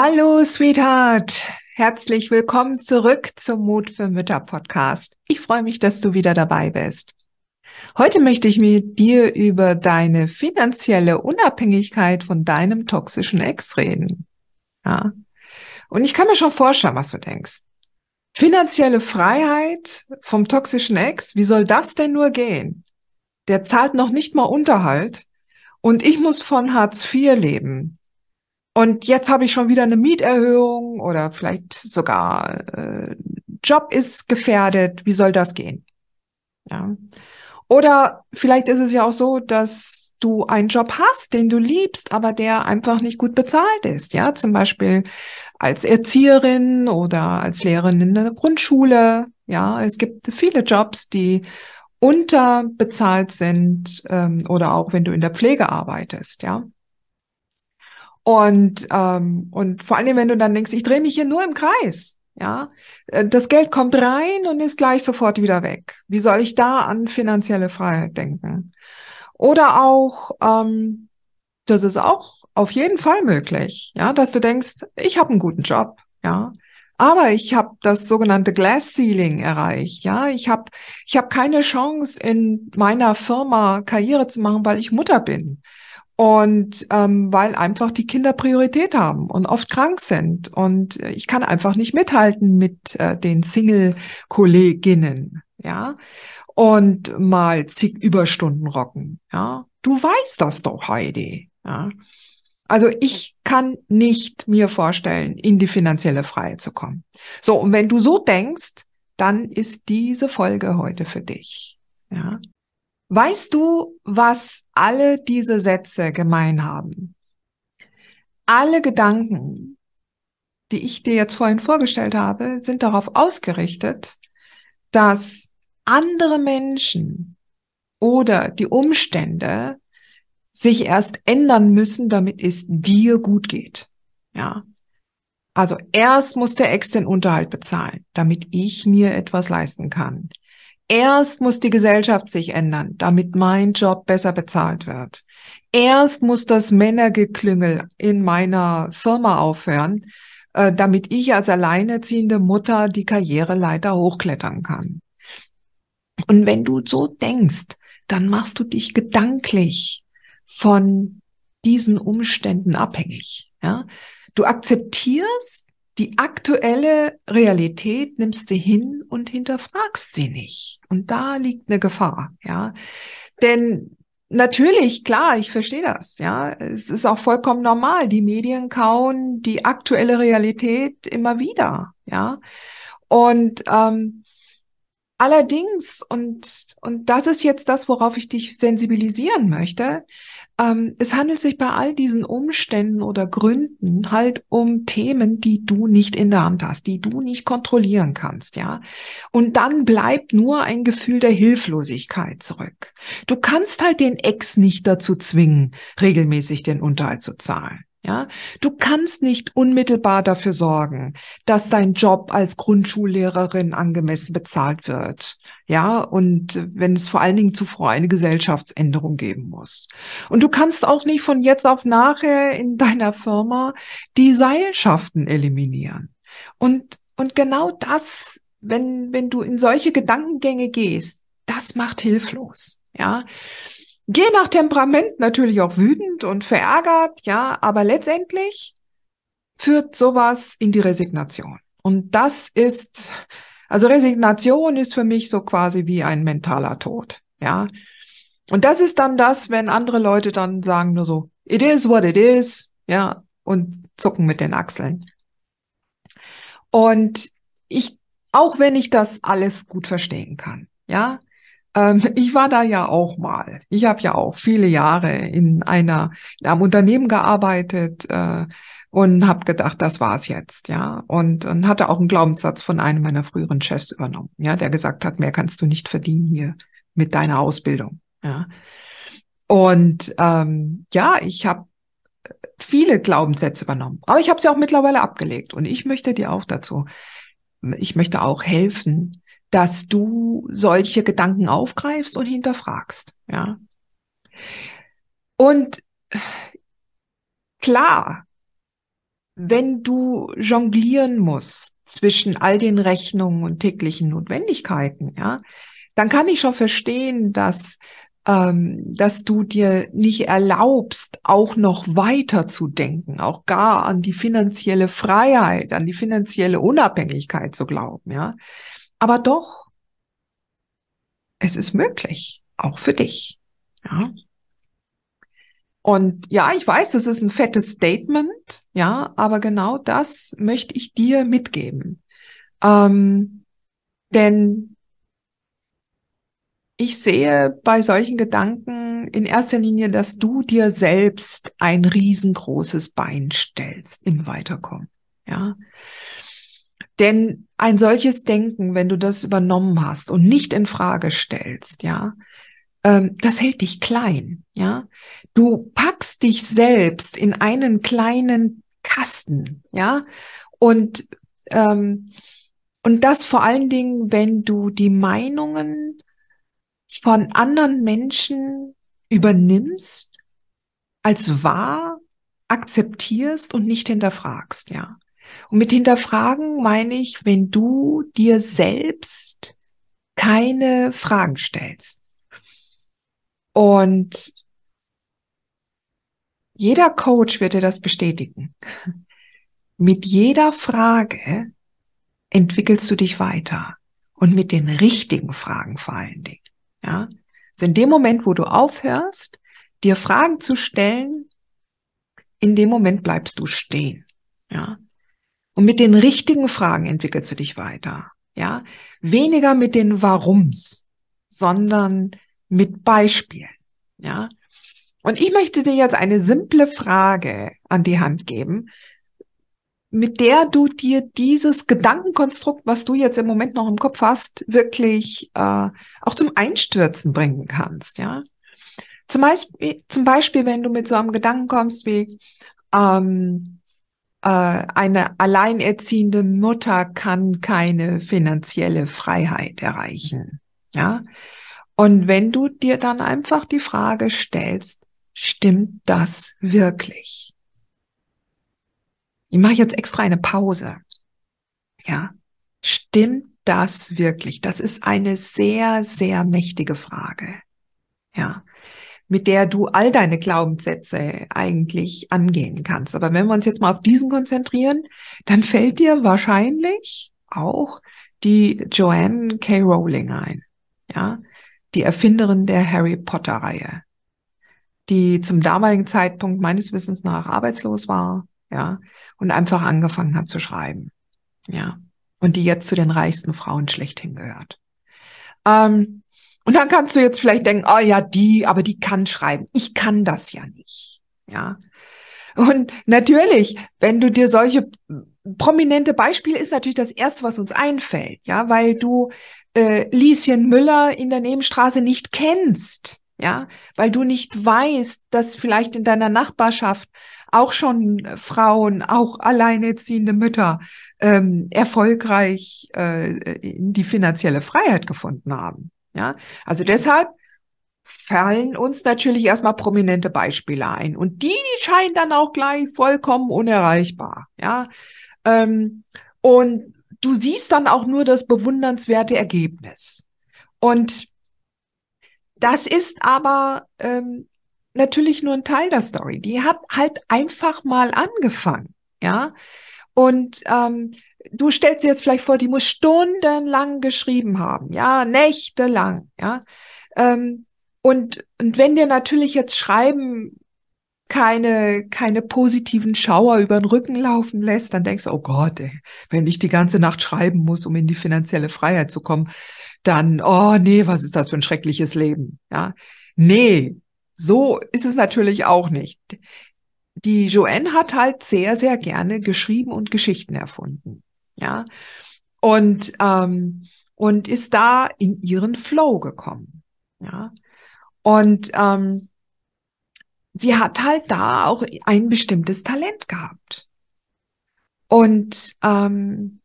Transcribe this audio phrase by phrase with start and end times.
[0.00, 1.48] Hallo, Sweetheart.
[1.74, 5.16] Herzlich willkommen zurück zum Mut für Mütter Podcast.
[5.26, 7.16] Ich freue mich, dass du wieder dabei bist.
[7.96, 14.24] Heute möchte ich mit dir über deine finanzielle Unabhängigkeit von deinem toxischen Ex reden.
[14.86, 15.14] Ja.
[15.88, 17.62] Und ich kann mir schon vorstellen, was du denkst.
[18.36, 22.84] Finanzielle Freiheit vom toxischen Ex, wie soll das denn nur gehen?
[23.48, 25.24] Der zahlt noch nicht mal Unterhalt
[25.80, 27.97] und ich muss von Hartz IV leben.
[28.78, 33.16] Und jetzt habe ich schon wieder eine Mieterhöhung oder vielleicht sogar äh,
[33.64, 35.04] Job ist gefährdet.
[35.04, 35.84] Wie soll das gehen?
[36.70, 36.96] Ja.
[37.68, 42.12] Oder vielleicht ist es ja auch so, dass du einen Job hast, den du liebst,
[42.12, 44.14] aber der einfach nicht gut bezahlt ist.
[44.14, 45.02] Ja, zum Beispiel
[45.58, 49.26] als Erzieherin oder als Lehrerin in der Grundschule.
[49.46, 51.42] Ja, es gibt viele Jobs, die
[51.98, 56.44] unterbezahlt sind ähm, oder auch wenn du in der Pflege arbeitest.
[56.44, 56.62] Ja,
[58.28, 61.54] und, ähm, und vor allem, wenn du dann denkst, ich drehe mich hier nur im
[61.54, 62.68] Kreis, ja,
[63.06, 66.02] äh, das Geld kommt rein und ist gleich sofort wieder weg.
[66.08, 68.72] Wie soll ich da an finanzielle Freiheit denken?
[69.32, 71.08] Oder auch, ähm,
[71.64, 75.62] das ist auch auf jeden Fall möglich, ja, dass du denkst, ich habe einen guten
[75.62, 76.52] Job, ja,
[76.98, 80.04] aber ich habe das sogenannte Glass Ceiling erreicht.
[80.04, 80.70] Ja, ich habe
[81.06, 85.62] ich hab keine Chance in meiner Firma Karriere zu machen, weil ich Mutter bin.
[86.20, 90.52] Und ähm, weil einfach die Kinder Priorität haben und oft krank sind.
[90.52, 95.96] Und ich kann einfach nicht mithalten mit äh, den Single-Kolleginnen, ja.
[96.56, 99.66] Und mal zig Überstunden rocken, ja.
[99.82, 101.88] Du weißt das doch, Heidi, ja.
[102.66, 107.04] Also ich kann nicht mir vorstellen, in die finanzielle Freiheit zu kommen.
[107.40, 108.82] So, und wenn du so denkst,
[109.16, 111.78] dann ist diese Folge heute für dich.
[112.10, 112.40] Ja.
[113.08, 117.14] Weißt du, was alle diese Sätze gemein haben?
[118.44, 119.78] Alle Gedanken,
[120.72, 124.16] die ich dir jetzt vorhin vorgestellt habe, sind darauf ausgerichtet,
[124.90, 125.50] dass
[125.84, 127.36] andere Menschen
[127.98, 129.80] oder die Umstände
[130.52, 133.88] sich erst ändern müssen, damit es dir gut geht.
[134.34, 134.64] Ja.
[135.54, 140.28] Also erst muss der Ex den Unterhalt bezahlen, damit ich mir etwas leisten kann.
[140.88, 145.22] Erst muss die Gesellschaft sich ändern, damit mein Job besser bezahlt wird.
[145.70, 150.06] Erst muss das Männergeklüngel in meiner Firma aufhören,
[150.54, 155.00] äh, damit ich als alleinerziehende Mutter die Karriereleiter hochklettern kann.
[156.26, 157.66] Und wenn du so denkst,
[158.06, 160.04] dann machst du dich gedanklich
[160.46, 161.20] von
[161.64, 163.52] diesen Umständen abhängig.
[163.62, 163.86] Ja?
[164.34, 165.67] Du akzeptierst
[165.98, 170.80] die aktuelle Realität nimmst du hin und hinterfragst sie nicht.
[170.88, 172.72] Und da liegt eine Gefahr, ja.
[173.42, 173.96] Denn
[174.28, 176.52] natürlich, klar, ich verstehe das, ja.
[176.52, 178.08] Es ist auch vollkommen normal.
[178.08, 182.38] Die Medien kauen die aktuelle Realität immer wieder, ja.
[183.08, 184.24] Und ähm,
[185.18, 190.04] allerdings, und, und das ist jetzt das, worauf ich dich sensibilisieren möchte,
[190.58, 195.86] ähm, es handelt sich bei all diesen Umständen oder Gründen halt um Themen, die du
[195.86, 198.80] nicht in der Hand hast, die du nicht kontrollieren kannst, ja.
[199.30, 202.92] Und dann bleibt nur ein Gefühl der Hilflosigkeit zurück.
[203.26, 207.84] Du kannst halt den Ex nicht dazu zwingen, regelmäßig den Unterhalt zu zahlen.
[208.08, 208.26] Ja,
[208.62, 211.12] du kannst nicht unmittelbar dafür sorgen,
[211.44, 215.36] dass dein Job als Grundschullehrerin angemessen bezahlt wird.
[215.66, 219.88] Ja, und wenn es vor allen Dingen zuvor eine Gesellschaftsänderung geben muss.
[220.30, 223.74] Und du kannst auch nicht von jetzt auf nachher in deiner Firma
[224.16, 226.14] die Seilschaften eliminieren.
[226.56, 232.80] Und, und genau das, wenn, wenn du in solche Gedankengänge gehst, das macht hilflos.
[232.98, 233.22] Ja,
[234.10, 238.74] Je nach Temperament natürlich auch wütend und verärgert, ja, aber letztendlich
[239.58, 241.58] führt sowas in die Resignation.
[241.82, 243.12] Und das ist,
[243.68, 247.68] also Resignation ist für mich so quasi wie ein mentaler Tod, ja.
[248.50, 252.04] Und das ist dann das, wenn andere Leute dann sagen nur so, it is what
[252.04, 255.04] it is, ja, und zucken mit den Achseln.
[256.70, 257.28] Und
[257.68, 257.98] ich,
[258.32, 261.20] auch wenn ich das alles gut verstehen kann, ja,
[261.78, 263.60] ähm, ich war da ja auch mal.
[263.68, 266.10] Ich habe ja auch viele Jahre in einer
[266.40, 268.46] in einem Unternehmen gearbeitet äh,
[268.90, 271.04] und habe gedacht, das war's jetzt, ja.
[271.06, 275.04] Und, und hatte auch einen Glaubenssatz von einem meiner früheren Chefs übernommen, ja, der gesagt
[275.04, 276.54] hat, mehr kannst du nicht verdienen hier
[276.94, 278.46] mit deiner Ausbildung, ja.
[279.46, 281.66] Und ähm, ja, ich habe
[282.58, 285.54] viele Glaubenssätze übernommen, aber ich habe sie auch mittlerweile abgelegt.
[285.54, 286.84] Und ich möchte dir auch dazu,
[287.76, 293.58] ich möchte auch helfen, dass du solche Gedanken aufgreifst und hinterfragst, ja.
[295.36, 295.78] Und
[297.60, 298.24] klar,
[299.36, 305.38] wenn du jonglieren musst zwischen all den Rechnungen und täglichen Notwendigkeiten, ja,
[305.94, 307.78] dann kann ich schon verstehen, dass
[308.28, 314.12] ähm, dass du dir nicht erlaubst, auch noch weiter zu denken, auch gar an die
[314.12, 318.32] finanzielle Freiheit, an die finanzielle Unabhängigkeit zu glauben, ja.
[318.98, 319.66] Aber doch,
[321.38, 323.38] es ist möglich, auch für dich,
[323.84, 324.12] ja.
[325.82, 330.92] Und ja, ich weiß, das ist ein fettes Statement, ja, aber genau das möchte ich
[330.92, 332.02] dir mitgeben.
[332.62, 333.44] Ähm,
[334.10, 334.76] denn
[336.76, 343.30] ich sehe bei solchen Gedanken in erster Linie, dass du dir selbst ein riesengroßes Bein
[343.30, 344.88] stellst im Weiterkommen,
[345.26, 345.56] ja.
[346.98, 352.14] Denn ein solches Denken, wenn du das übernommen hast und nicht in Frage stellst, ja,
[352.84, 354.88] ähm, das hält dich klein, ja.
[355.34, 360.04] Du packst dich selbst in einen kleinen Kasten, ja,
[360.58, 361.08] und
[361.50, 362.12] ähm,
[362.82, 366.02] und das vor allen Dingen, wenn du die Meinungen
[367.02, 368.74] von anderen Menschen
[369.10, 370.16] übernimmst,
[371.02, 371.98] als wahr
[372.48, 374.96] akzeptierst und nicht hinterfragst, ja.
[375.50, 379.54] Und mit hinterfragen meine ich, wenn du dir selbst
[380.16, 382.02] keine Fragen stellst.
[383.52, 384.32] Und
[386.56, 388.54] jeder Coach wird dir das bestätigen.
[389.76, 391.52] Mit jeder Frage
[392.30, 393.76] entwickelst du dich weiter
[394.14, 396.42] und mit den richtigen Fragen vor allen Dingen.
[396.82, 397.08] Ja,
[397.52, 399.38] also in dem Moment, wo du aufhörst,
[399.84, 401.28] dir Fragen zu stellen,
[402.40, 404.04] in dem Moment bleibst du stehen.
[404.50, 404.78] Ja,
[405.58, 408.12] und mit den richtigen Fragen entwickelst du dich weiter.
[408.36, 408.62] Ja,
[409.00, 410.88] weniger mit den Warums,
[411.26, 412.12] sondern
[412.48, 413.48] mit Beispielen.
[413.96, 414.28] Ja.
[415.02, 418.68] Und ich möchte dir jetzt eine simple Frage an die Hand geben,
[419.90, 424.44] mit der du dir dieses Gedankenkonstrukt, was du jetzt im Moment noch im Kopf hast,
[424.46, 425.70] wirklich äh,
[426.02, 428.22] auch zum Einstürzen bringen kannst, ja.
[429.08, 432.16] Zum Beispiel, zum Beispiel, wenn du mit so einem Gedanken kommst wie
[432.72, 433.57] ähm, äh,
[434.20, 440.40] eine alleinerziehende Mutter kann keine finanzielle Freiheit erreichen,
[440.74, 441.02] ja,
[441.76, 447.34] und wenn du dir dann einfach die Frage stellst, stimmt das wirklich?
[449.28, 450.78] Ich mache jetzt extra eine Pause.
[451.84, 452.10] Ja,
[452.64, 454.40] stimmt das wirklich?
[454.40, 457.40] Das ist eine sehr, sehr mächtige Frage.
[458.14, 458.42] Ja,
[459.08, 462.94] mit der du all deine Glaubenssätze eigentlich angehen kannst.
[462.94, 464.84] Aber wenn wir uns jetzt mal auf diesen konzentrieren,
[465.24, 467.80] dann fällt dir wahrscheinlich auch
[468.22, 469.60] die Joanne K.
[469.60, 470.42] Rowling ein.
[470.94, 471.18] Ja,
[471.74, 473.82] die Erfinderin der Harry Potter Reihe,
[474.88, 478.78] die zum damaligen Zeitpunkt meines Wissens nach arbeitslos war, ja,
[479.18, 480.90] und einfach angefangen hat zu schreiben,
[481.46, 481.78] ja,
[482.20, 484.58] und die jetzt zu den reichsten Frauen schlechthin gehört.
[485.44, 486.02] Ähm,
[486.48, 489.48] und dann kannst du jetzt vielleicht denken, oh ja, die, aber die kann schreiben.
[489.52, 491.58] Ich kann das ja nicht, ja.
[492.36, 494.66] Und natürlich, wenn du dir solche
[495.36, 499.10] prominente Beispiele ist natürlich das erste, was uns einfällt, ja, weil du
[499.52, 505.76] äh, Lieschen Müller in der Nebenstraße nicht kennst, ja, weil du nicht weißt, dass vielleicht
[505.76, 506.88] in deiner Nachbarschaft
[507.30, 510.60] auch schon Frauen, auch alleinerziehende Mütter
[510.98, 515.72] ähm, erfolgreich äh, in die finanzielle Freiheit gefunden haben.
[515.98, 516.14] Ja,
[516.46, 517.08] also deshalb
[517.82, 524.28] fallen uns natürlich erstmal prominente Beispiele ein und die scheinen dann auch gleich vollkommen unerreichbar.
[524.40, 524.68] Ja,
[525.24, 525.82] ähm,
[526.20, 530.06] und du siehst dann auch nur das bewundernswerte Ergebnis.
[530.60, 531.08] Und
[532.36, 534.28] das ist aber ähm,
[534.74, 536.20] natürlich nur ein Teil der Story.
[536.20, 539.34] Die hat halt einfach mal angefangen, ja.
[539.94, 540.92] Und ähm,
[541.32, 546.42] du stellst dir jetzt vielleicht vor, die muss stundenlang geschrieben haben, ja, nächtelang, ja.
[546.96, 547.46] Ähm,
[547.82, 550.36] und, und wenn dir natürlich jetzt Schreiben
[551.08, 555.80] keine, keine positiven Schauer über den Rücken laufen lässt, dann denkst du, oh Gott, ey,
[556.10, 559.30] wenn ich die ganze Nacht schreiben muss, um in die finanzielle Freiheit zu kommen,
[559.82, 562.38] dann, oh nee, was ist das für ein schreckliches Leben?
[562.50, 562.74] Ja,
[563.16, 563.76] nee,
[564.14, 565.98] so ist es natürlich auch nicht.
[566.94, 571.02] Die Joanne hat halt sehr, sehr gerne geschrieben und Geschichten erfunden.
[571.40, 571.64] Ja,
[572.40, 576.62] und, ähm, und ist da in ihren Flow gekommen.
[577.00, 577.32] Ja,
[578.02, 579.08] und ähm,
[580.34, 583.68] sie hat halt da auch ein bestimmtes Talent gehabt.
[584.88, 586.40] Und ähm,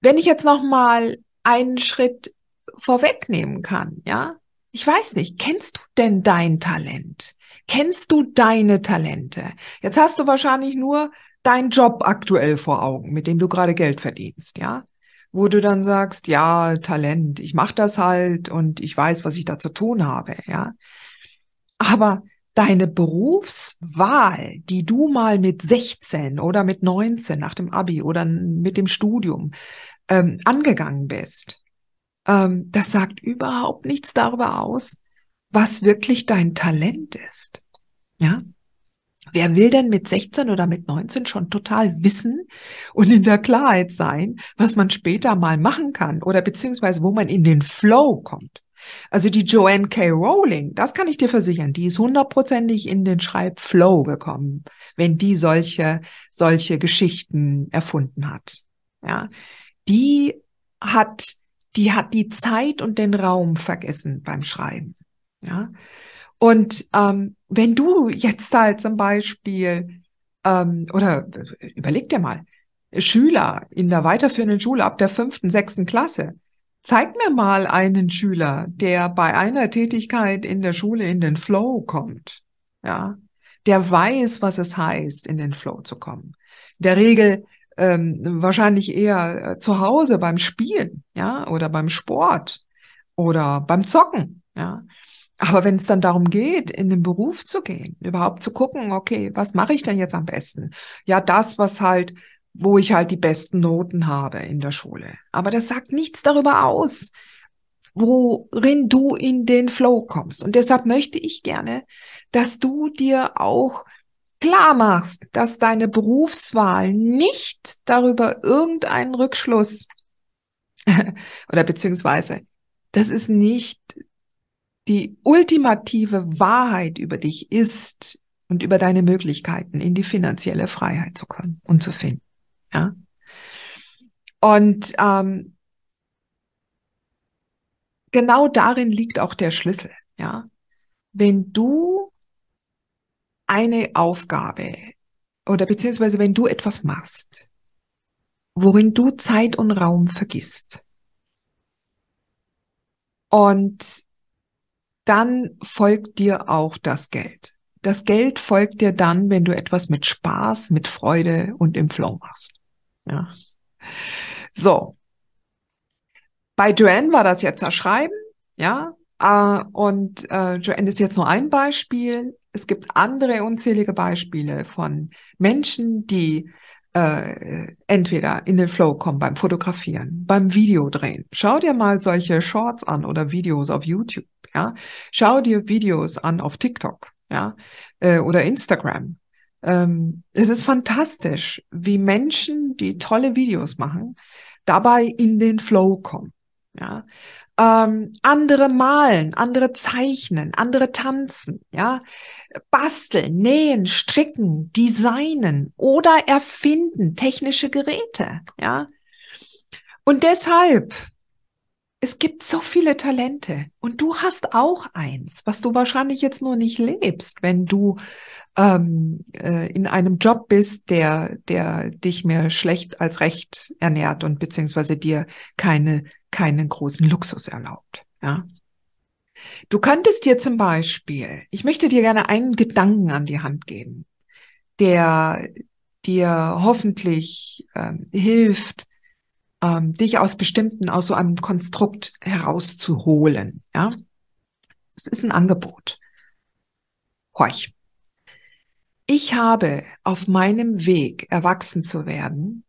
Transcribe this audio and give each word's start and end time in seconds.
wenn 0.00 0.18
ich 0.18 0.24
jetzt 0.24 0.44
noch 0.44 0.62
mal 0.62 1.18
einen 1.42 1.78
Schritt 1.78 2.34
vorwegnehmen 2.76 3.62
kann, 3.62 4.02
ja, 4.06 4.36
ich 4.72 4.86
weiß 4.86 5.16
nicht, 5.16 5.38
kennst 5.38 5.76
du 5.76 5.80
denn 5.98 6.22
dein 6.22 6.58
Talent? 6.58 7.34
Kennst 7.68 8.10
du 8.10 8.22
deine 8.22 8.80
Talente? 8.80 9.52
Jetzt 9.82 9.98
hast 9.98 10.18
du 10.18 10.26
wahrscheinlich 10.26 10.74
nur 10.74 11.12
deinen 11.42 11.70
Job 11.70 12.02
aktuell 12.04 12.56
vor 12.56 12.82
Augen, 12.82 13.12
mit 13.12 13.26
dem 13.26 13.38
du 13.38 13.48
gerade 13.48 13.74
Geld 13.74 14.00
verdienst, 14.00 14.58
ja? 14.58 14.84
wo 15.32 15.48
du 15.48 15.60
dann 15.60 15.82
sagst, 15.82 16.28
ja, 16.28 16.76
Talent, 16.76 17.40
ich 17.40 17.54
mache 17.54 17.74
das 17.74 17.98
halt 17.98 18.50
und 18.50 18.80
ich 18.80 18.96
weiß, 18.96 19.24
was 19.24 19.36
ich 19.36 19.46
da 19.46 19.58
zu 19.58 19.70
tun 19.70 20.06
habe, 20.06 20.36
ja. 20.46 20.72
Aber 21.78 22.22
deine 22.54 22.86
Berufswahl, 22.86 24.58
die 24.68 24.84
du 24.84 25.08
mal 25.08 25.38
mit 25.38 25.62
16 25.62 26.38
oder 26.38 26.64
mit 26.64 26.82
19 26.82 27.38
nach 27.38 27.54
dem 27.54 27.72
Abi 27.72 28.02
oder 28.02 28.26
mit 28.26 28.76
dem 28.76 28.86
Studium 28.86 29.52
ähm, 30.08 30.38
angegangen 30.44 31.08
bist, 31.08 31.62
ähm, 32.26 32.70
das 32.70 32.92
sagt 32.92 33.20
überhaupt 33.20 33.86
nichts 33.86 34.12
darüber 34.12 34.60
aus, 34.60 35.00
was 35.48 35.82
wirklich 35.82 36.26
dein 36.26 36.54
Talent 36.54 37.14
ist. 37.14 37.62
Ja. 38.18 38.42
Wer 39.32 39.56
will 39.56 39.70
denn 39.70 39.88
mit 39.88 40.08
16 40.08 40.50
oder 40.50 40.66
mit 40.66 40.86
19 40.86 41.26
schon 41.26 41.50
total 41.50 42.02
wissen 42.02 42.46
und 42.92 43.10
in 43.10 43.22
der 43.22 43.38
Klarheit 43.38 43.90
sein, 43.90 44.36
was 44.56 44.76
man 44.76 44.90
später 44.90 45.34
mal 45.36 45.56
machen 45.56 45.92
kann 45.92 46.22
oder 46.22 46.42
beziehungsweise 46.42 47.02
wo 47.02 47.12
man 47.12 47.28
in 47.28 47.42
den 47.42 47.62
Flow 47.62 48.20
kommt? 48.22 48.62
Also 49.10 49.30
die 49.30 49.44
Joanne 49.44 49.88
K. 49.88 50.10
Rowling, 50.10 50.74
das 50.74 50.94
kann 50.94 51.08
ich 51.08 51.16
dir 51.16 51.28
versichern, 51.28 51.72
die 51.72 51.86
ist 51.86 51.98
hundertprozentig 51.98 52.88
in 52.88 53.04
den 53.04 53.20
Schreibflow 53.20 54.02
gekommen, 54.02 54.64
wenn 54.96 55.18
die 55.18 55.36
solche, 55.36 56.00
solche 56.30 56.78
Geschichten 56.78 57.68
erfunden 57.70 58.30
hat. 58.30 58.62
Ja, 59.06 59.28
die 59.88 60.34
hat, 60.80 61.34
die 61.76 61.92
hat 61.92 62.14
die 62.14 62.28
Zeit 62.28 62.82
und 62.82 62.98
den 62.98 63.14
Raum 63.14 63.56
vergessen 63.56 64.22
beim 64.22 64.42
Schreiben. 64.42 64.96
Ja, 65.40 65.70
und 66.42 66.88
ähm, 66.92 67.36
wenn 67.48 67.76
du 67.76 68.08
jetzt 68.08 68.52
halt 68.52 68.80
zum 68.80 68.96
Beispiel, 68.96 70.00
ähm, 70.42 70.88
oder 70.92 71.28
überleg 71.76 72.08
dir 72.08 72.18
mal, 72.18 72.40
Schüler 72.98 73.68
in 73.70 73.88
der 73.88 74.02
weiterführenden 74.02 74.58
Schule 74.58 74.84
ab 74.84 74.98
der 74.98 75.08
fünften, 75.08 75.50
sechsten 75.50 75.86
Klasse, 75.86 76.34
zeig 76.82 77.14
mir 77.16 77.30
mal 77.32 77.68
einen 77.68 78.10
Schüler, 78.10 78.66
der 78.70 79.08
bei 79.08 79.34
einer 79.34 79.70
Tätigkeit 79.70 80.44
in 80.44 80.62
der 80.62 80.72
Schule 80.72 81.04
in 81.04 81.20
den 81.20 81.36
Flow 81.36 81.80
kommt. 81.82 82.42
Ja, 82.84 83.18
der 83.66 83.88
weiß, 83.88 84.42
was 84.42 84.58
es 84.58 84.76
heißt, 84.76 85.28
in 85.28 85.36
den 85.36 85.52
Flow 85.52 85.82
zu 85.82 85.94
kommen. 85.94 86.32
In 86.80 86.82
der 86.82 86.96
Regel 86.96 87.44
ähm, 87.76 88.18
wahrscheinlich 88.42 88.96
eher 88.96 89.52
äh, 89.52 89.58
zu 89.60 89.78
Hause 89.78 90.18
beim 90.18 90.38
Spielen, 90.38 91.04
ja, 91.14 91.46
oder 91.46 91.68
beim 91.68 91.88
Sport 91.88 92.64
oder 93.14 93.60
beim 93.60 93.86
Zocken, 93.86 94.42
ja. 94.56 94.82
Aber 95.44 95.64
wenn 95.64 95.74
es 95.74 95.86
dann 95.86 96.00
darum 96.00 96.30
geht, 96.30 96.70
in 96.70 96.88
den 96.88 97.02
Beruf 97.02 97.44
zu 97.44 97.62
gehen, 97.62 97.96
überhaupt 97.98 98.44
zu 98.44 98.52
gucken, 98.52 98.92
okay, 98.92 99.32
was 99.34 99.54
mache 99.54 99.72
ich 99.72 99.82
denn 99.82 99.98
jetzt 99.98 100.14
am 100.14 100.24
besten? 100.24 100.70
Ja, 101.04 101.20
das, 101.20 101.58
was 101.58 101.80
halt, 101.80 102.14
wo 102.54 102.78
ich 102.78 102.92
halt 102.92 103.10
die 103.10 103.16
besten 103.16 103.58
Noten 103.58 104.06
habe 104.06 104.38
in 104.38 104.60
der 104.60 104.70
Schule. 104.70 105.14
Aber 105.32 105.50
das 105.50 105.66
sagt 105.66 105.90
nichts 105.90 106.22
darüber 106.22 106.64
aus, 106.64 107.10
worin 107.92 108.88
du 108.88 109.16
in 109.16 109.44
den 109.44 109.68
Flow 109.68 110.02
kommst. 110.02 110.44
Und 110.44 110.54
deshalb 110.54 110.86
möchte 110.86 111.18
ich 111.18 111.42
gerne, 111.42 111.84
dass 112.30 112.60
du 112.60 112.88
dir 112.88 113.32
auch 113.34 113.84
klar 114.38 114.74
machst, 114.74 115.26
dass 115.32 115.58
deine 115.58 115.88
Berufswahl 115.88 116.92
nicht 116.92 117.80
darüber 117.84 118.44
irgendeinen 118.44 119.16
Rückschluss 119.16 119.88
oder 121.52 121.64
beziehungsweise 121.64 122.42
das 122.92 123.08
ist 123.10 123.28
nicht 123.28 123.80
die 124.88 125.16
ultimative 125.22 126.40
Wahrheit 126.40 126.98
über 126.98 127.16
dich 127.16 127.52
ist 127.52 128.18
und 128.48 128.62
über 128.62 128.78
deine 128.78 129.02
Möglichkeiten 129.02 129.80
in 129.80 129.94
die 129.94 130.02
finanzielle 130.02 130.66
Freiheit 130.66 131.16
zu 131.16 131.26
kommen 131.26 131.60
und 131.64 131.82
zu 131.82 131.92
finden. 131.92 132.22
Ja. 132.72 132.94
Und 134.40 134.92
ähm, 134.98 135.56
genau 138.10 138.48
darin 138.48 138.90
liegt 138.90 139.18
auch 139.18 139.34
der 139.34 139.50
Schlüssel. 139.50 139.92
Ja. 140.18 140.48
Wenn 141.12 141.52
du 141.52 142.12
eine 143.46 143.90
Aufgabe 143.94 144.76
oder 145.46 145.66
beziehungsweise 145.66 146.18
wenn 146.18 146.34
du 146.34 146.46
etwas 146.46 146.84
machst, 146.84 147.50
worin 148.54 148.94
du 148.94 149.10
Zeit 149.10 149.56
und 149.56 149.70
Raum 149.70 150.08
vergisst 150.08 150.84
und 153.28 154.04
dann 155.04 155.56
folgt 155.62 156.18
dir 156.18 156.48
auch 156.48 156.78
das 156.78 157.10
Geld. 157.10 157.54
Das 157.82 158.04
Geld 158.04 158.38
folgt 158.38 158.80
dir 158.80 158.92
dann, 158.92 159.28
wenn 159.28 159.44
du 159.44 159.54
etwas 159.54 159.88
mit 159.88 160.06
Spaß, 160.06 160.70
mit 160.70 160.86
Freude 160.86 161.54
und 161.58 161.76
im 161.76 161.90
Flow 161.90 162.18
machst. 162.20 162.54
Ja. 163.04 163.32
So. 164.52 164.96
Bei 166.54 166.70
Joanne 166.70 167.12
war 167.12 167.24
das 167.24 167.42
jetzt 167.42 167.62
das 167.62 167.74
Schreiben, 167.74 168.14
ja. 168.56 168.94
Äh, 169.18 169.64
und 169.72 170.30
äh, 170.30 170.56
Joanne 170.56 170.88
ist 170.88 171.00
jetzt 171.00 171.16
nur 171.16 171.26
ein 171.26 171.50
Beispiel. 171.50 172.38
Es 172.52 172.66
gibt 172.66 172.94
andere 172.94 173.42
unzählige 173.42 173.92
Beispiele 173.94 174.64
von 174.64 175.10
Menschen, 175.38 176.06
die 176.06 176.50
äh, 176.94 177.74
entweder 177.86 178.46
in 178.46 178.56
den 178.56 178.68
Flow 178.68 178.94
kommen 178.94 179.18
beim 179.18 179.36
Fotografieren, 179.36 180.24
beim 180.26 180.54
Videodrehen. 180.54 181.26
Schau 181.32 181.58
dir 181.58 181.74
mal 181.74 182.00
solche 182.00 182.40
Shorts 182.42 182.84
an 182.84 183.04
oder 183.04 183.30
Videos 183.30 183.70
auf 183.70 183.84
YouTube, 183.84 184.26
ja. 184.54 184.74
Schau 185.10 185.40
dir 185.40 185.68
Videos 185.68 186.18
an 186.18 186.40
auf 186.40 186.58
TikTok, 186.58 187.12
ja, 187.30 187.56
äh, 188.00 188.18
oder 188.18 188.42
Instagram. 188.42 189.16
Ähm, 189.62 190.22
es 190.32 190.48
ist 190.48 190.64
fantastisch, 190.64 191.62
wie 191.70 191.98
Menschen, 191.98 192.76
die 192.76 192.98
tolle 192.98 193.36
Videos 193.36 193.78
machen, 193.78 194.16
dabei 194.64 195.04
in 195.04 195.38
den 195.38 195.60
Flow 195.60 195.96
kommen, 195.98 196.32
ja 196.78 197.04
ähm, 197.58 198.14
andere 198.22 198.68
malen, 198.68 199.34
andere 199.34 199.72
zeichnen, 199.72 200.54
andere 200.54 200.92
tanzen, 200.92 201.60
ja, 201.70 202.00
basteln, 202.70 203.36
nähen, 203.38 203.86
stricken, 203.86 204.72
designen 204.72 205.72
oder 205.76 206.24
erfinden 206.26 207.16
technische 207.16 207.70
Geräte, 207.70 208.40
ja. 208.60 208.88
Und 210.04 210.24
deshalb, 210.24 210.94
es 212.00 212.18
gibt 212.18 212.42
so 212.42 212.58
viele 212.58 212.96
Talente 212.96 213.66
und 213.78 214.00
du 214.00 214.16
hast 214.16 214.54
auch 214.54 214.88
eins, 214.92 215.42
was 215.44 215.60
du 215.60 215.74
wahrscheinlich 215.74 216.20
jetzt 216.20 216.42
nur 216.42 216.56
nicht 216.56 216.78
lebst, 216.78 217.42
wenn 217.42 217.64
du 217.64 217.96
ähm, 218.56 219.24
äh, 219.32 219.70
in 219.72 219.86
einem 219.86 220.18
Job 220.18 220.48
bist, 220.48 220.90
der, 220.90 221.36
der 221.48 221.90
dich 221.90 222.24
mehr 222.24 222.50
schlecht 222.50 223.00
als 223.00 223.20
recht 223.20 223.72
ernährt 223.78 224.24
und 224.24 224.38
beziehungsweise 224.38 224.96
dir 224.96 225.26
keine, 225.56 226.04
keinen 226.32 226.68
großen 226.68 227.08
Luxus 227.08 227.46
erlaubt. 227.46 228.04
Ja. 228.20 228.44
Du 229.68 229.78
könntest 229.78 230.24
dir 230.24 230.38
zum 230.38 230.56
Beispiel, 230.56 231.42
ich 231.50 231.62
möchte 231.62 231.88
dir 231.88 232.00
gerne 232.00 232.28
einen 232.28 232.56
Gedanken 232.56 233.12
an 233.12 233.26
die 233.26 233.40
Hand 233.40 233.66
geben, 233.66 234.06
der 234.80 235.48
dir 236.04 236.58
hoffentlich 236.60 237.66
ähm, 237.76 238.06
hilft, 238.10 238.84
ähm, 239.62 239.94
dich 239.94 240.18
aus 240.18 240.36
bestimmten, 240.36 240.90
aus 240.90 241.06
so 241.06 241.14
einem 241.14 241.36
Konstrukt 241.36 242.14
herauszuholen. 242.20 243.62
Ja, 243.74 243.94
es 244.96 245.06
ist 245.06 245.24
ein 245.24 245.32
Angebot. 245.32 245.98
Horch. 247.38 247.74
Ich 249.06 249.34
habe 249.34 249.84
auf 250.04 250.28
meinem 250.28 250.86
Weg, 250.86 251.26
erwachsen 251.30 251.84
zu 251.84 252.06
werden, 252.06 252.64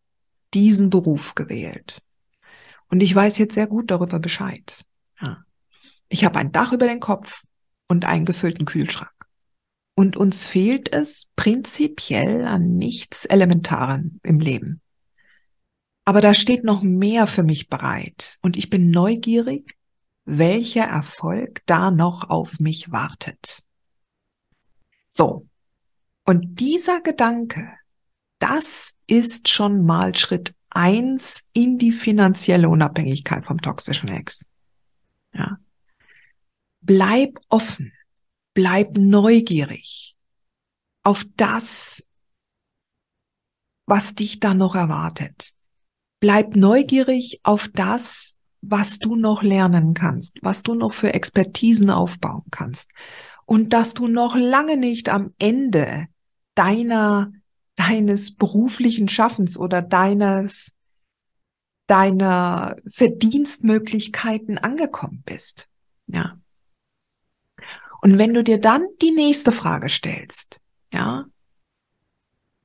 diesen 0.53 0.89
Beruf 0.89 1.35
gewählt. 1.35 2.01
Und 2.93 3.01
ich 3.01 3.15
weiß 3.15 3.39
jetzt 3.39 3.55
sehr 3.55 3.65
gut 3.65 3.89
darüber 3.89 4.19
Bescheid. 4.19 4.85
Ja. 5.19 5.43
Ich 6.09 6.25
habe 6.25 6.37
ein 6.37 6.51
Dach 6.51 6.73
über 6.73 6.85
den 6.85 6.99
Kopf 6.99 7.41
und 7.87 8.05
einen 8.05 8.23
gefüllten 8.23 8.65
Kühlschrank. 8.65 9.09
Und 9.95 10.15
uns 10.15 10.45
fehlt 10.45 10.93
es 10.93 11.25
prinzipiell 11.35 12.45
an 12.45 12.75
nichts 12.75 13.25
Elementaren 13.25 14.19
im 14.21 14.39
Leben. 14.39 14.79
Aber 16.05 16.21
da 16.21 16.35
steht 16.35 16.63
noch 16.63 16.83
mehr 16.83 17.25
für 17.25 17.41
mich 17.41 17.67
bereit 17.67 18.37
und 18.43 18.57
ich 18.57 18.69
bin 18.69 18.91
neugierig, 18.91 19.75
welcher 20.25 20.83
Erfolg 20.83 21.63
da 21.65 21.89
noch 21.89 22.29
auf 22.29 22.59
mich 22.59 22.91
wartet. 22.91 23.63
So. 25.09 25.47
Und 26.25 26.59
dieser 26.59 27.01
Gedanke, 27.01 27.73
das 28.37 28.93
ist 29.07 29.49
schon 29.49 29.83
mal 29.83 30.15
Schritt 30.15 30.53
eins 30.75 31.43
in 31.53 31.77
die 31.77 31.91
finanzielle 31.91 32.69
Unabhängigkeit 32.69 33.45
vom 33.45 33.61
toxischen 33.61 34.09
Ex. 34.09 34.47
Ja. 35.33 35.57
Bleib 36.81 37.39
offen, 37.49 37.93
bleib 38.53 38.97
neugierig 38.97 40.15
auf 41.03 41.25
das, 41.35 42.03
was 43.85 44.15
dich 44.15 44.39
da 44.39 44.53
noch 44.53 44.75
erwartet. 44.75 45.53
Bleib 46.19 46.55
neugierig 46.55 47.39
auf 47.43 47.69
das, 47.73 48.37
was 48.61 48.99
du 48.99 49.15
noch 49.15 49.43
lernen 49.43 49.93
kannst, 49.93 50.37
was 50.41 50.63
du 50.63 50.73
noch 50.73 50.93
für 50.93 51.13
Expertisen 51.13 51.89
aufbauen 51.89 52.43
kannst 52.49 52.89
und 53.45 53.73
dass 53.73 53.93
du 53.93 54.07
noch 54.07 54.35
lange 54.35 54.77
nicht 54.77 55.09
am 55.09 55.33
Ende 55.37 56.07
deiner 56.55 57.31
deines 57.75 58.35
beruflichen 58.35 59.09
Schaffens 59.09 59.57
oder 59.57 59.81
deines 59.81 60.73
deiner 61.87 62.77
Verdienstmöglichkeiten 62.87 64.57
angekommen 64.57 65.21
bist. 65.25 65.67
Ja. 66.07 66.39
Und 68.01 68.17
wenn 68.17 68.33
du 68.33 68.43
dir 68.43 68.59
dann 68.59 68.87
die 69.01 69.11
nächste 69.11 69.51
Frage 69.51 69.89
stellst, 69.89 70.59
ja, 70.91 71.25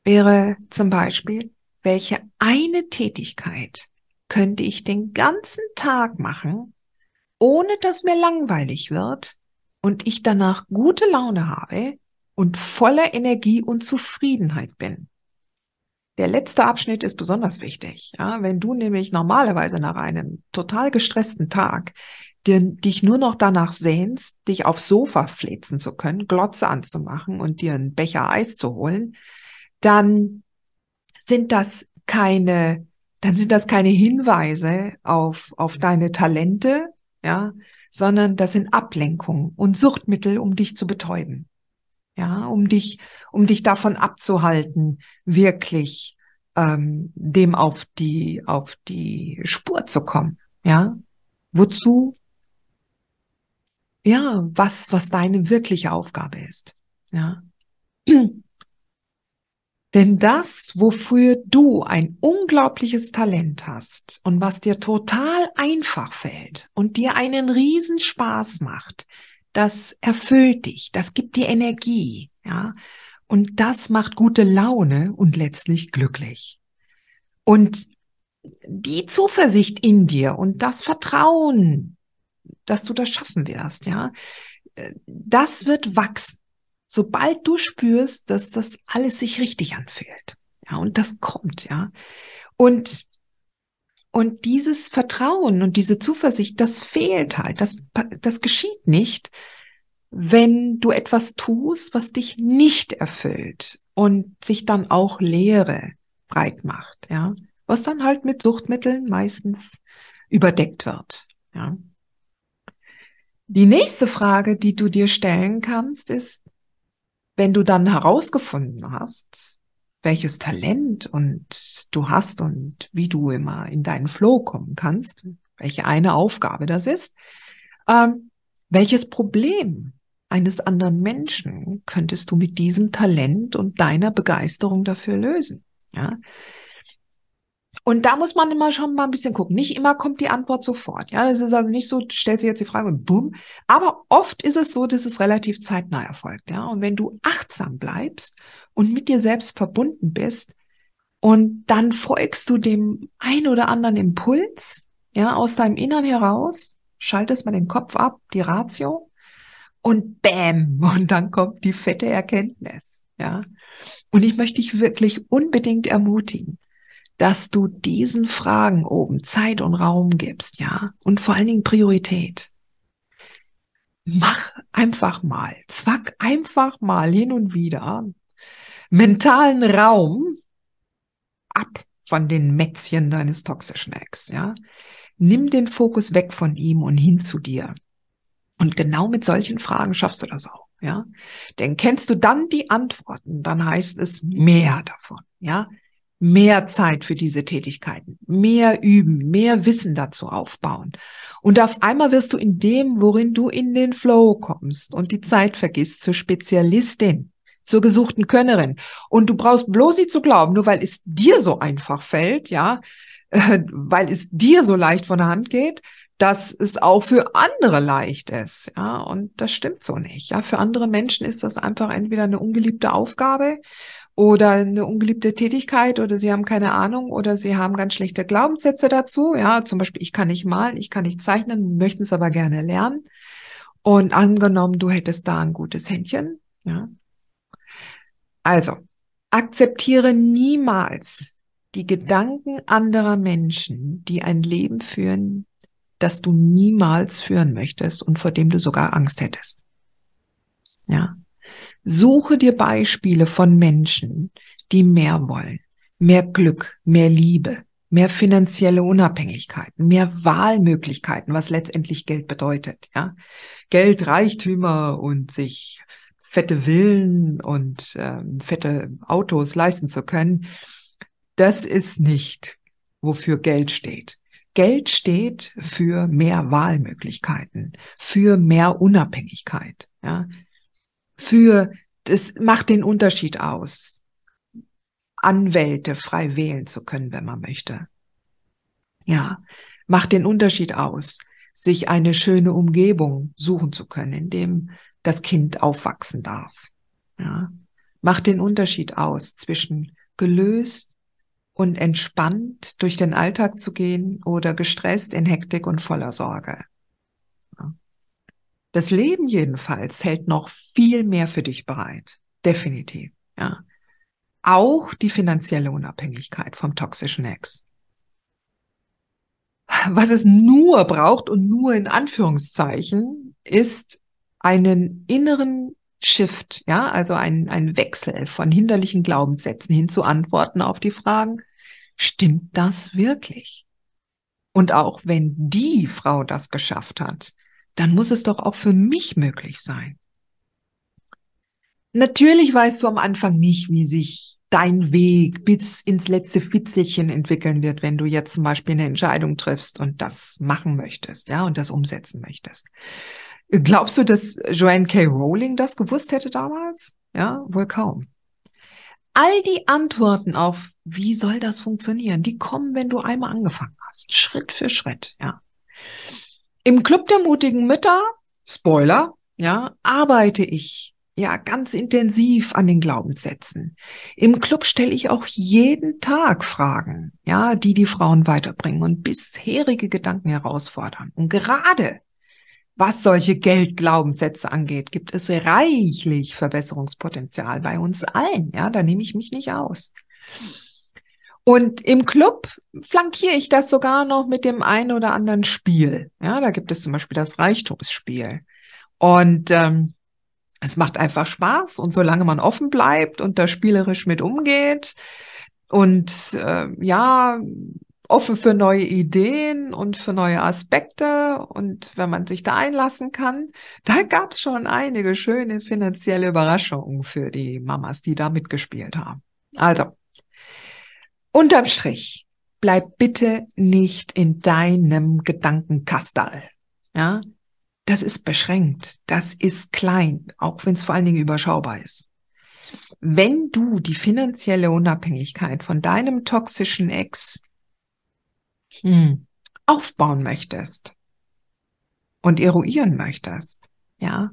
wäre 0.04 0.56
zum 0.70 0.90
Beispiel, 0.90 1.52
welche 1.82 2.20
eine 2.38 2.88
Tätigkeit 2.88 3.88
könnte 4.28 4.62
ich 4.62 4.84
den 4.84 5.12
ganzen 5.14 5.62
Tag 5.74 6.18
machen, 6.18 6.74
ohne 7.38 7.76
dass 7.80 8.02
mir 8.02 8.18
langweilig 8.18 8.90
wird 8.90 9.36
und 9.80 10.06
ich 10.06 10.22
danach 10.22 10.66
gute 10.68 11.06
Laune 11.06 11.48
habe 11.48 11.98
und 12.38 12.56
voller 12.56 13.14
Energie 13.14 13.62
und 13.62 13.82
Zufriedenheit 13.82 14.78
bin. 14.78 15.08
Der 16.18 16.28
letzte 16.28 16.66
Abschnitt 16.66 17.02
ist 17.02 17.16
besonders 17.16 17.60
wichtig. 17.60 18.12
Ja, 18.16 18.40
wenn 18.42 18.60
du 18.60 18.74
nämlich 18.74 19.10
normalerweise 19.10 19.80
nach 19.80 19.96
einem 19.96 20.44
total 20.52 20.92
gestressten 20.92 21.48
Tag 21.48 21.94
dir, 22.46 22.60
dich 22.60 23.02
nur 23.02 23.18
noch 23.18 23.34
danach 23.34 23.72
sehnst, 23.72 24.38
dich 24.46 24.66
aufs 24.66 24.86
Sofa 24.86 25.26
flitzen 25.26 25.78
zu 25.78 25.96
können, 25.96 26.28
Glotze 26.28 26.68
anzumachen 26.68 27.40
und 27.40 27.60
dir 27.60 27.74
einen 27.74 27.94
Becher 27.94 28.30
Eis 28.30 28.56
zu 28.56 28.72
holen, 28.72 29.16
dann 29.80 30.44
sind 31.18 31.50
das 31.50 31.88
keine, 32.06 32.86
dann 33.20 33.36
sind 33.36 33.50
das 33.50 33.66
keine 33.66 33.88
Hinweise 33.88 34.92
auf, 35.02 35.52
auf 35.56 35.76
deine 35.76 36.12
Talente, 36.12 36.86
ja, 37.24 37.52
sondern 37.90 38.36
das 38.36 38.52
sind 38.52 38.72
Ablenkungen 38.72 39.54
und 39.56 39.76
Suchtmittel, 39.76 40.38
um 40.38 40.54
dich 40.54 40.76
zu 40.76 40.86
betäuben 40.86 41.48
ja, 42.18 42.46
um 42.46 42.68
dich, 42.68 42.98
um 43.30 43.46
dich 43.46 43.62
davon 43.62 43.96
abzuhalten, 43.96 44.98
wirklich 45.24 46.16
ähm, 46.56 47.12
dem 47.14 47.54
auf 47.54 47.86
die, 47.96 48.42
auf 48.44 48.76
die 48.88 49.40
Spur 49.44 49.86
zu 49.86 50.04
kommen. 50.04 50.38
Ja, 50.64 50.98
wozu? 51.52 52.16
Ja, 54.04 54.48
was, 54.50 54.90
was 54.90 55.08
deine 55.10 55.48
wirkliche 55.48 55.92
Aufgabe 55.92 56.40
ist. 56.40 56.74
Ja. 57.12 57.40
Denn 59.94 60.18
das, 60.18 60.72
wofür 60.74 61.36
du 61.46 61.82
ein 61.82 62.18
unglaubliches 62.20 63.12
Talent 63.12 63.66
hast 63.68 64.20
und 64.24 64.40
was 64.40 64.60
dir 64.60 64.80
total 64.80 65.50
einfach 65.54 66.12
fällt 66.12 66.68
und 66.74 66.96
dir 66.96 67.14
einen 67.14 67.48
Riesenspaß 67.48 68.60
macht, 68.60 69.06
das 69.58 69.98
erfüllt 70.00 70.66
dich, 70.66 70.92
das 70.92 71.14
gibt 71.14 71.34
dir 71.34 71.48
Energie, 71.48 72.30
ja. 72.44 72.74
Und 73.26 73.58
das 73.58 73.88
macht 73.88 74.14
gute 74.14 74.44
Laune 74.44 75.12
und 75.12 75.36
letztlich 75.36 75.90
glücklich. 75.90 76.60
Und 77.42 77.88
die 78.68 79.06
Zuversicht 79.06 79.84
in 79.84 80.06
dir 80.06 80.38
und 80.38 80.62
das 80.62 80.82
Vertrauen, 80.82 81.96
dass 82.66 82.84
du 82.84 82.94
das 82.94 83.08
schaffen 83.08 83.48
wirst, 83.48 83.86
ja, 83.86 84.12
das 85.06 85.66
wird 85.66 85.96
wachsen, 85.96 86.38
sobald 86.86 87.44
du 87.44 87.58
spürst, 87.58 88.30
dass 88.30 88.50
das 88.50 88.78
alles 88.86 89.18
sich 89.18 89.40
richtig 89.40 89.74
anfühlt. 89.74 90.36
Ja, 90.70 90.76
und 90.76 90.98
das 90.98 91.18
kommt, 91.18 91.68
ja. 91.68 91.90
Und 92.56 93.07
und 94.10 94.44
dieses 94.44 94.88
Vertrauen 94.88 95.62
und 95.62 95.76
diese 95.76 95.98
Zuversicht, 95.98 96.60
das 96.60 96.80
fehlt 96.80 97.38
halt. 97.38 97.60
Das, 97.60 97.76
das 98.20 98.40
geschieht 98.40 98.86
nicht, 98.86 99.30
wenn 100.10 100.80
du 100.80 100.90
etwas 100.90 101.34
tust, 101.34 101.94
was 101.94 102.12
dich 102.12 102.38
nicht 102.38 102.94
erfüllt 102.94 103.80
und 103.94 104.42
sich 104.42 104.64
dann 104.64 104.90
auch 104.90 105.20
Leere 105.20 105.92
breit 106.28 106.64
macht, 106.64 107.06
ja. 107.10 107.34
Was 107.66 107.82
dann 107.82 108.02
halt 108.02 108.24
mit 108.24 108.40
Suchtmitteln 108.40 109.04
meistens 109.06 109.82
überdeckt 110.30 110.86
wird, 110.86 111.26
ja. 111.54 111.76
Die 113.50 113.66
nächste 113.66 114.06
Frage, 114.06 114.56
die 114.56 114.74
du 114.74 114.88
dir 114.88 115.08
stellen 115.08 115.60
kannst, 115.60 116.10
ist, 116.10 116.42
wenn 117.36 117.54
du 117.54 117.62
dann 117.62 117.86
herausgefunden 117.86 118.92
hast, 118.92 119.57
welches 120.02 120.38
Talent 120.38 121.06
und 121.06 121.86
du 121.90 122.08
hast 122.08 122.40
und 122.40 122.88
wie 122.92 123.08
du 123.08 123.30
immer 123.30 123.66
in 123.66 123.82
deinen 123.82 124.08
Flow 124.08 124.40
kommen 124.40 124.74
kannst, 124.76 125.26
welche 125.56 125.84
eine 125.84 126.14
Aufgabe 126.14 126.66
das 126.66 126.86
ist, 126.86 127.16
ähm, 127.88 128.30
welches 128.68 129.08
Problem 129.08 129.92
eines 130.28 130.60
anderen 130.60 131.00
Menschen 131.00 131.82
könntest 131.86 132.30
du 132.30 132.36
mit 132.36 132.58
diesem 132.58 132.92
Talent 132.92 133.56
und 133.56 133.80
deiner 133.80 134.10
Begeisterung 134.10 134.84
dafür 134.84 135.16
lösen? 135.16 135.64
Ja, 135.92 136.16
und 137.84 138.02
da 138.02 138.16
muss 138.16 138.34
man 138.34 138.50
immer 138.50 138.72
schon 138.72 138.94
mal 138.94 139.04
ein 139.04 139.10
bisschen 139.10 139.34
gucken. 139.34 139.54
Nicht 139.54 139.76
immer 139.76 139.94
kommt 139.94 140.20
die 140.20 140.28
Antwort 140.28 140.64
sofort. 140.64 141.10
Ja, 141.10 141.28
das 141.28 141.40
ist 141.40 141.52
also 141.52 141.68
nicht 141.68 141.88
so, 141.88 142.06
stellst 142.10 142.42
du 142.42 142.46
jetzt 142.46 142.60
die 142.60 142.64
Frage 142.64 142.88
und 142.88 143.04
bumm. 143.04 143.34
Aber 143.66 144.04
oft 144.08 144.42
ist 144.42 144.56
es 144.56 144.72
so, 144.72 144.86
dass 144.86 145.06
es 145.06 145.20
relativ 145.20 145.60
zeitnah 145.60 146.04
erfolgt. 146.04 146.50
Ja, 146.50 146.66
und 146.66 146.80
wenn 146.80 146.96
du 146.96 147.18
achtsam 147.22 147.78
bleibst 147.78 148.36
und 148.74 148.92
mit 148.92 149.08
dir 149.08 149.20
selbst 149.20 149.56
verbunden 149.56 150.12
bist 150.12 150.52
und 151.20 151.64
dann 151.66 151.92
folgst 151.92 152.50
du 152.50 152.58
dem 152.58 153.10
ein 153.18 153.46
oder 153.46 153.68
anderen 153.68 153.96
Impuls, 153.96 154.88
ja, 155.12 155.34
aus 155.34 155.54
deinem 155.54 155.76
Innern 155.76 156.04
heraus, 156.04 156.78
schaltest 156.98 157.46
mal 157.46 157.52
den 157.52 157.68
Kopf 157.68 157.96
ab, 157.96 158.20
die 158.34 158.40
Ratio 158.40 159.10
und 159.82 160.20
bam, 160.20 160.80
und 160.94 161.10
dann 161.10 161.30
kommt 161.30 161.64
die 161.64 161.72
fette 161.72 162.06
Erkenntnis. 162.06 163.02
Ja, 163.18 163.42
und 164.10 164.24
ich 164.24 164.36
möchte 164.36 164.60
dich 164.60 164.78
wirklich 164.78 165.30
unbedingt 165.30 165.86
ermutigen 165.86 166.58
dass 167.18 167.50
du 167.50 167.66
diesen 167.66 168.26
Fragen 168.26 168.86
oben 168.86 169.22
Zeit 169.24 169.60
und 169.60 169.74
Raum 169.74 170.10
gibst, 170.10 170.60
ja, 170.60 170.92
und 171.00 171.20
vor 171.20 171.34
allen 171.34 171.48
Dingen 171.48 171.64
Priorität. 171.64 172.50
Mach 174.04 174.52
einfach 174.72 175.22
mal, 175.22 175.54
zwack 175.66 176.14
einfach 176.18 176.80
mal 176.80 177.12
hin 177.12 177.32
und 177.32 177.52
wieder 177.52 178.04
mentalen 178.88 179.62
Raum 179.64 180.38
ab 181.50 181.84
von 182.04 182.28
den 182.28 182.54
Mätzchen 182.56 183.10
deines 183.10 183.42
toxischen 183.42 183.92
Ex, 183.92 184.28
ja. 184.28 184.54
Nimm 185.18 185.50
den 185.50 185.66
Fokus 185.66 186.14
weg 186.14 186.32
von 186.32 186.54
ihm 186.54 186.82
und 186.82 186.96
hin 186.96 187.18
zu 187.18 187.40
dir. 187.40 187.74
Und 188.58 188.76
genau 188.76 189.08
mit 189.08 189.24
solchen 189.24 189.58
Fragen 189.58 189.92
schaffst 189.92 190.22
du 190.22 190.26
das 190.26 190.46
auch, 190.46 190.68
ja. 190.80 191.04
Denn 191.58 191.76
kennst 191.76 192.08
du 192.10 192.14
dann 192.14 192.48
die 192.48 192.70
Antworten, 192.70 193.42
dann 193.42 193.64
heißt 193.64 193.98
es 193.98 194.22
mehr 194.22 194.84
davon, 194.84 195.18
ja 195.40 195.64
mehr 196.20 196.66
Zeit 196.66 197.04
für 197.04 197.14
diese 197.14 197.44
Tätigkeiten, 197.44 198.18
mehr 198.26 198.82
üben, 198.82 199.30
mehr 199.30 199.66
Wissen 199.66 199.94
dazu 199.94 200.26
aufbauen. 200.28 200.92
Und 201.42 201.60
auf 201.60 201.82
einmal 201.82 202.10
wirst 202.10 202.32
du 202.32 202.38
in 202.38 202.58
dem, 202.58 203.00
worin 203.00 203.34
du 203.34 203.48
in 203.48 203.72
den 203.74 203.92
Flow 203.92 204.34
kommst 204.34 204.94
und 204.94 205.12
die 205.12 205.20
Zeit 205.20 205.56
vergisst, 205.56 206.02
zur 206.02 206.14
Spezialistin, 206.14 207.30
zur 207.64 207.80
gesuchten 207.80 208.26
Könnerin. 208.26 208.76
Und 209.08 209.30
du 209.30 209.36
brauchst 209.36 209.70
bloß 209.70 209.98
nicht 209.98 210.10
zu 210.10 210.20
glauben, 210.20 210.54
nur 210.54 210.66
weil 210.66 210.82
es 210.82 211.02
dir 211.04 211.40
so 211.40 211.60
einfach 211.60 212.02
fällt, 212.02 212.50
ja, 212.50 212.80
weil 213.30 214.10
es 214.10 214.28
dir 214.30 214.64
so 214.64 214.74
leicht 214.74 215.06
von 215.06 215.18
der 215.18 215.28
Hand 215.28 215.50
geht, 215.50 215.82
dass 216.16 216.52
es 216.52 216.78
auch 216.78 217.04
für 217.04 217.36
andere 217.36 217.78
leicht 217.78 218.30
ist, 218.30 218.72
ja, 218.76 218.96
und 218.96 219.30
das 219.40 219.52
stimmt 219.52 219.84
so 219.84 219.96
nicht, 219.96 220.30
ja. 220.30 220.42
Für 220.42 220.58
andere 220.58 220.88
Menschen 220.88 221.24
ist 221.24 221.44
das 221.44 221.56
einfach 221.56 221.90
entweder 221.90 222.24
eine 222.24 222.40
ungeliebte 222.40 222.92
Aufgabe 222.92 223.58
oder 224.18 224.50
eine 224.50 224.84
ungeliebte 224.84 225.32
Tätigkeit 225.32 226.00
oder 226.00 226.16
sie 226.16 226.32
haben 226.32 226.44
keine 226.44 226.72
Ahnung 226.72 227.12
oder 227.12 227.36
sie 227.36 227.56
haben 227.56 227.76
ganz 227.76 227.94
schlechte 227.94 228.24
Glaubenssätze 228.24 228.88
dazu. 228.88 229.36
Ja, 229.36 229.62
zum 229.62 229.78
Beispiel, 229.78 230.02
ich 230.02 230.12
kann 230.12 230.26
nicht 230.26 230.44
malen, 230.44 230.76
ich 230.76 230.90
kann 230.90 231.04
nicht 231.04 231.22
zeichnen, 231.22 231.76
möchten 231.76 232.02
es 232.02 232.12
aber 232.12 232.30
gerne 232.30 232.62
lernen. 232.62 233.04
Und 233.82 234.12
angenommen, 234.12 234.80
du 234.80 234.90
hättest 234.90 235.28
da 235.28 235.38
ein 235.38 235.52
gutes 235.52 235.88
Händchen, 235.88 236.40
ja. 236.64 236.88
Also, 238.42 238.78
akzeptiere 239.30 240.12
niemals 240.12 241.36
die 241.76 241.86
Gedanken 241.86 242.58
anderer 242.66 243.16
Menschen, 243.16 244.04
die 244.04 244.22
ein 244.22 244.42
Leben 244.42 244.80
führen, 244.80 245.46
das 246.00 246.22
du 246.22 246.32
niemals 246.32 247.20
führen 247.20 247.52
möchtest 247.52 248.02
und 248.02 248.18
vor 248.18 248.32
dem 248.32 248.50
du 248.50 248.58
sogar 248.58 248.94
Angst 248.94 249.20
hättest. 249.20 249.60
Ja. 250.88 251.14
Suche 251.90 252.36
dir 252.36 252.54
Beispiele 252.54 253.24
von 253.24 253.56
Menschen, 253.56 254.30
die 254.72 254.84
mehr 254.84 255.26
wollen, 255.26 255.60
mehr 255.98 256.22
Glück, 256.22 256.78
mehr 256.84 257.08
Liebe, 257.08 257.62
mehr 257.88 258.10
finanzielle 258.10 258.82
Unabhängigkeit, 258.82 259.72
mehr 259.78 260.12
Wahlmöglichkeiten, 260.22 261.32
was 261.32 261.48
letztendlich 261.48 262.04
Geld 262.04 262.28
bedeutet, 262.28 262.90
ja. 262.94 263.16
Geld, 263.70 264.06
Reichtümer 264.06 265.00
und 265.00 265.30
sich 265.30 265.80
fette 266.20 266.58
Villen 266.66 267.40
und 267.40 267.96
äh, 267.96 268.20
fette 268.44 268.90
Autos 269.06 269.54
leisten 269.54 269.88
zu 269.88 270.02
können, 270.02 270.46
das 271.36 271.64
ist 271.64 272.00
nicht, 272.00 272.58
wofür 273.00 273.38
Geld 273.38 273.70
steht. 273.70 274.18
Geld 274.52 274.90
steht 274.90 275.54
für 275.58 276.06
mehr 276.06 276.50
Wahlmöglichkeiten, 276.50 277.72
für 277.96 278.36
mehr 278.36 278.82
Unabhängigkeit, 278.82 279.88
ja, 280.02 280.26
für 281.18 281.72
das 282.04 282.34
macht 282.40 282.68
den 282.70 282.82
Unterschied 282.82 283.40
aus, 283.40 284.02
Anwälte 285.16 285.94
frei 285.94 286.36
wählen 286.36 286.66
zu 286.66 286.84
können, 286.84 287.12
wenn 287.12 287.24
man 287.24 287.40
möchte. 287.40 287.88
Ja, 289.04 289.42
macht 289.86 290.12
den 290.12 290.24
Unterschied 290.24 290.74
aus, 290.74 291.18
sich 291.54 291.88
eine 291.88 292.14
schöne 292.14 292.52
Umgebung 292.52 293.32
suchen 293.36 293.72
zu 293.72 293.86
können, 293.86 294.12
in 294.12 294.30
dem 294.30 294.70
das 295.02 295.22
Kind 295.22 295.60
aufwachsen 295.60 296.22
darf. 296.22 296.54
Ja, 297.18 297.50
macht 298.00 298.26
den 298.26 298.40
Unterschied 298.40 298.96
aus 298.96 299.34
zwischen 299.34 299.96
gelöst 300.16 300.92
und 301.52 301.76
entspannt 301.76 302.80
durch 302.80 302.96
den 302.96 303.12
Alltag 303.12 303.58
zu 303.58 303.72
gehen 303.72 304.20
oder 304.24 304.54
gestresst 304.54 305.14
in 305.14 305.26
Hektik 305.26 305.66
und 305.66 305.80
voller 305.80 306.12
Sorge. 306.12 306.64
Das 308.72 308.90
Leben 308.90 309.28
jedenfalls 309.28 310.04
hält 310.04 310.28
noch 310.28 310.48
viel 310.48 311.04
mehr 311.04 311.26
für 311.26 311.42
dich 311.42 311.64
bereit. 311.64 312.18
Definitiv, 312.44 313.12
ja. 313.36 313.60
Auch 314.42 314.94
die 314.94 315.10
finanzielle 315.10 315.70
Unabhängigkeit 315.70 316.56
vom 316.56 316.74
toxischen 316.74 317.24
Ex. 317.24 317.64
Was 319.90 320.10
es 320.10 320.24
nur 320.24 320.84
braucht 320.84 321.28
und 321.28 321.48
nur 321.48 321.74
in 321.74 321.86
Anführungszeichen 321.86 323.34
ist 323.44 324.00
einen 324.38 325.04
inneren 325.08 325.76
Shift, 326.02 326.62
ja, 326.66 326.90
also 326.90 327.14
ein, 327.14 327.48
ein 327.48 327.76
Wechsel 327.76 328.26
von 328.26 328.50
hinderlichen 328.50 329.02
Glaubenssätzen 329.02 329.74
hin 329.74 329.88
zu 329.88 330.02
Antworten 330.04 330.62
auf 330.62 330.78
die 330.78 330.92
Fragen, 330.92 331.42
stimmt 331.96 332.50
das 332.52 332.94
wirklich? 332.94 333.66
Und 334.52 334.72
auch 334.72 335.00
wenn 335.04 335.34
die 335.36 335.86
Frau 335.86 336.24
das 336.24 336.50
geschafft 336.50 337.00
hat, 337.00 337.32
dann 337.78 337.94
muss 337.94 338.10
es 338.10 338.22
doch 338.24 338.38
auch 338.38 338.54
für 338.54 338.72
mich 338.72 339.16
möglich 339.16 339.60
sein. 339.60 339.98
Natürlich 341.92 342.52
weißt 342.52 342.82
du 342.82 342.88
am 342.88 342.98
Anfang 342.98 343.38
nicht, 343.38 343.70
wie 343.70 343.84
sich 343.84 344.36
dein 344.50 344.92
Weg 344.92 345.44
bis 345.44 345.82
ins 345.82 346.08
letzte 346.08 346.40
Fitzelchen 346.40 347.10
entwickeln 347.10 347.62
wird, 347.62 347.82
wenn 347.82 347.98
du 347.98 348.04
jetzt 348.04 348.34
zum 348.34 348.44
Beispiel 348.44 348.72
eine 348.72 348.84
Entscheidung 348.84 349.36
triffst 349.36 349.78
und 349.78 350.00
das 350.00 350.38
machen 350.40 350.76
möchtest, 350.76 351.28
ja, 351.28 351.44
und 351.44 351.58
das 351.58 351.70
umsetzen 351.70 352.20
möchtest. 352.20 352.66
Glaubst 353.50 353.96
du, 353.98 354.04
dass 354.04 354.36
Joanne 354.50 354.86
K. 354.86 355.04
Rowling 355.04 355.56
das 355.56 355.76
gewusst 355.76 356.12
hätte 356.12 356.30
damals? 356.30 356.94
Ja, 357.14 357.44
wohl 357.48 357.66
kaum. 357.66 358.08
All 359.14 359.42
die 359.42 359.66
Antworten 359.68 360.34
auf, 360.34 360.70
wie 360.84 361.14
soll 361.14 361.40
das 361.40 361.60
funktionieren, 361.60 362.22
die 362.22 362.38
kommen, 362.38 362.74
wenn 362.74 362.88
du 362.88 362.98
einmal 362.98 363.30
angefangen 363.30 363.76
hast. 363.86 364.12
Schritt 364.12 364.52
für 364.52 364.68
Schritt, 364.68 365.14
ja. 365.20 365.40
Im 366.64 366.82
Club 366.82 367.08
der 367.08 367.20
mutigen 367.20 367.66
Mütter, 367.66 368.02
Spoiler, 368.46 369.14
ja, 369.36 369.74
arbeite 369.82 370.44
ich 370.44 370.94
ja 371.16 371.36
ganz 371.36 371.74
intensiv 371.74 372.54
an 372.54 372.66
den 372.66 372.80
Glaubenssätzen. 372.80 373.76
Im 374.16 374.40
Club 374.40 374.64
stelle 374.64 374.92
ich 374.92 375.10
auch 375.10 375.26
jeden 375.26 376.00
Tag 376.00 376.44
Fragen, 376.44 377.12
ja, 377.26 377.56
die 377.56 377.74
die 377.74 377.86
Frauen 377.86 378.26
weiterbringen 378.26 378.82
und 378.82 379.02
bisherige 379.02 379.88
Gedanken 379.88 380.28
herausfordern. 380.28 381.12
Und 381.14 381.28
gerade 381.28 382.00
was 382.78 383.02
solche 383.02 383.34
Geldglaubenssätze 383.34 384.52
angeht, 384.52 384.92
gibt 384.92 385.12
es 385.12 385.28
reichlich 385.28 386.36
Verbesserungspotenzial 386.36 387.60
bei 387.60 387.80
uns 387.80 388.04
allen. 388.04 388.52
Ja, 388.54 388.70
da 388.70 388.84
nehme 388.84 389.02
ich 389.02 389.16
mich 389.16 389.32
nicht 389.32 389.50
aus. 389.50 389.92
Und 391.48 391.80
im 391.80 392.04
Club 392.04 392.48
flankiere 392.78 393.32
ich 393.32 393.48
das 393.48 393.70
sogar 393.70 394.04
noch 394.04 394.26
mit 394.26 394.44
dem 394.44 394.62
einen 394.62 394.92
oder 394.92 395.14
anderen 395.14 395.44
Spiel. 395.44 396.10
Ja, 396.20 396.42
da 396.42 396.50
gibt 396.50 396.70
es 396.70 396.82
zum 396.82 396.92
Beispiel 396.92 397.14
das 397.14 397.38
Reichtumsspiel. 397.38 398.42
Und 398.98 399.50
ähm, 399.50 399.94
es 400.60 400.76
macht 400.76 400.98
einfach 400.98 401.24
Spaß. 401.24 401.78
Und 401.78 401.94
solange 401.94 402.26
man 402.26 402.38
offen 402.38 402.68
bleibt 402.68 403.22
und 403.22 403.38
da 403.38 403.46
spielerisch 403.46 404.04
mit 404.04 404.20
umgeht 404.20 404.92
und 405.70 406.34
äh, 406.34 406.68
ja, 406.84 407.40
offen 408.08 408.36
für 408.36 408.52
neue 408.52 408.82
Ideen 408.82 409.72
und 409.72 409.96
für 409.96 410.12
neue 410.12 410.42
Aspekte. 410.42 411.38
Und 411.48 411.92
wenn 411.96 412.10
man 412.10 412.26
sich 412.26 412.42
da 412.42 412.56
einlassen 412.56 413.10
kann, 413.10 413.52
da 413.84 414.02
gab 414.02 414.32
es 414.32 414.40
schon 414.40 414.66
einige 414.66 415.14
schöne 415.14 415.62
finanzielle 415.62 416.28
Überraschungen 416.28 417.04
für 417.04 417.30
die 417.30 417.58
Mamas, 417.58 418.02
die 418.02 418.14
da 418.14 418.28
mitgespielt 418.28 418.96
haben. 418.96 419.22
Also, 419.56 419.96
unterm 421.32 421.66
Strich, 421.66 422.26
bleib 422.60 422.98
bitte 422.98 423.46
nicht 423.56 424.12
in 424.12 424.40
deinem 424.40 425.22
Gedankenkastal. 425.24 426.42
Ja, 426.94 427.20
das 427.84 428.02
ist 428.02 428.24
beschränkt, 428.24 428.98
das 429.06 429.34
ist 429.34 429.72
klein, 429.72 430.26
auch 430.36 430.64
wenn 430.66 430.74
es 430.74 430.84
vor 430.84 430.94
allen 430.94 431.06
Dingen 431.06 431.22
überschaubar 431.22 431.80
ist. 431.82 432.10
Wenn 433.00 433.50
du 433.50 433.80
die 433.80 433.94
finanzielle 433.94 434.70
Unabhängigkeit 434.70 435.64
von 435.64 435.80
deinem 435.80 436.24
toxischen 436.24 436.90
Ex 436.90 437.40
hm, 438.80 439.26
aufbauen 439.64 440.22
möchtest 440.22 440.92
und 442.20 442.40
eruieren 442.40 442.96
möchtest, 442.96 443.62
ja, 443.98 444.32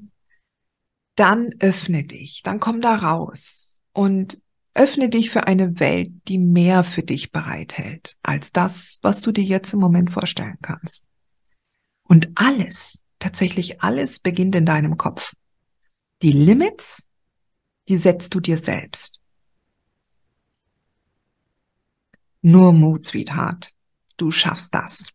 dann 1.15 1.51
öffne 1.60 2.03
dich, 2.03 2.41
dann 2.43 2.60
komm 2.60 2.81
da 2.81 2.95
raus 2.95 3.79
und 3.93 4.41
öffne 4.75 5.09
dich 5.09 5.31
für 5.31 5.47
eine 5.47 5.79
Welt, 5.79 6.11
die 6.27 6.38
mehr 6.38 6.83
für 6.83 7.01
dich 7.01 7.31
bereithält 7.31 8.15
als 8.21 8.51
das, 8.51 8.99
was 9.01 9.21
du 9.21 9.31
dir 9.31 9.43
jetzt 9.43 9.73
im 9.73 9.79
Moment 9.79 10.11
vorstellen 10.11 10.57
kannst. 10.61 11.05
Und 12.03 12.29
alles, 12.35 13.03
tatsächlich 13.17 13.81
alles 13.81 14.19
beginnt 14.19 14.53
in 14.53 14.65
deinem 14.65 14.97
Kopf. 14.97 15.33
Die 16.21 16.33
Limits, 16.33 17.07
die 17.88 17.97
setzt 17.97 18.35
du 18.35 18.39
dir 18.39 18.57
selbst. 18.57 19.19
Nur 22.41 22.73
Mut, 22.73 23.05
Sweetheart. 23.05 23.71
Du 24.17 24.29
schaffst 24.29 24.75
das. 24.75 25.14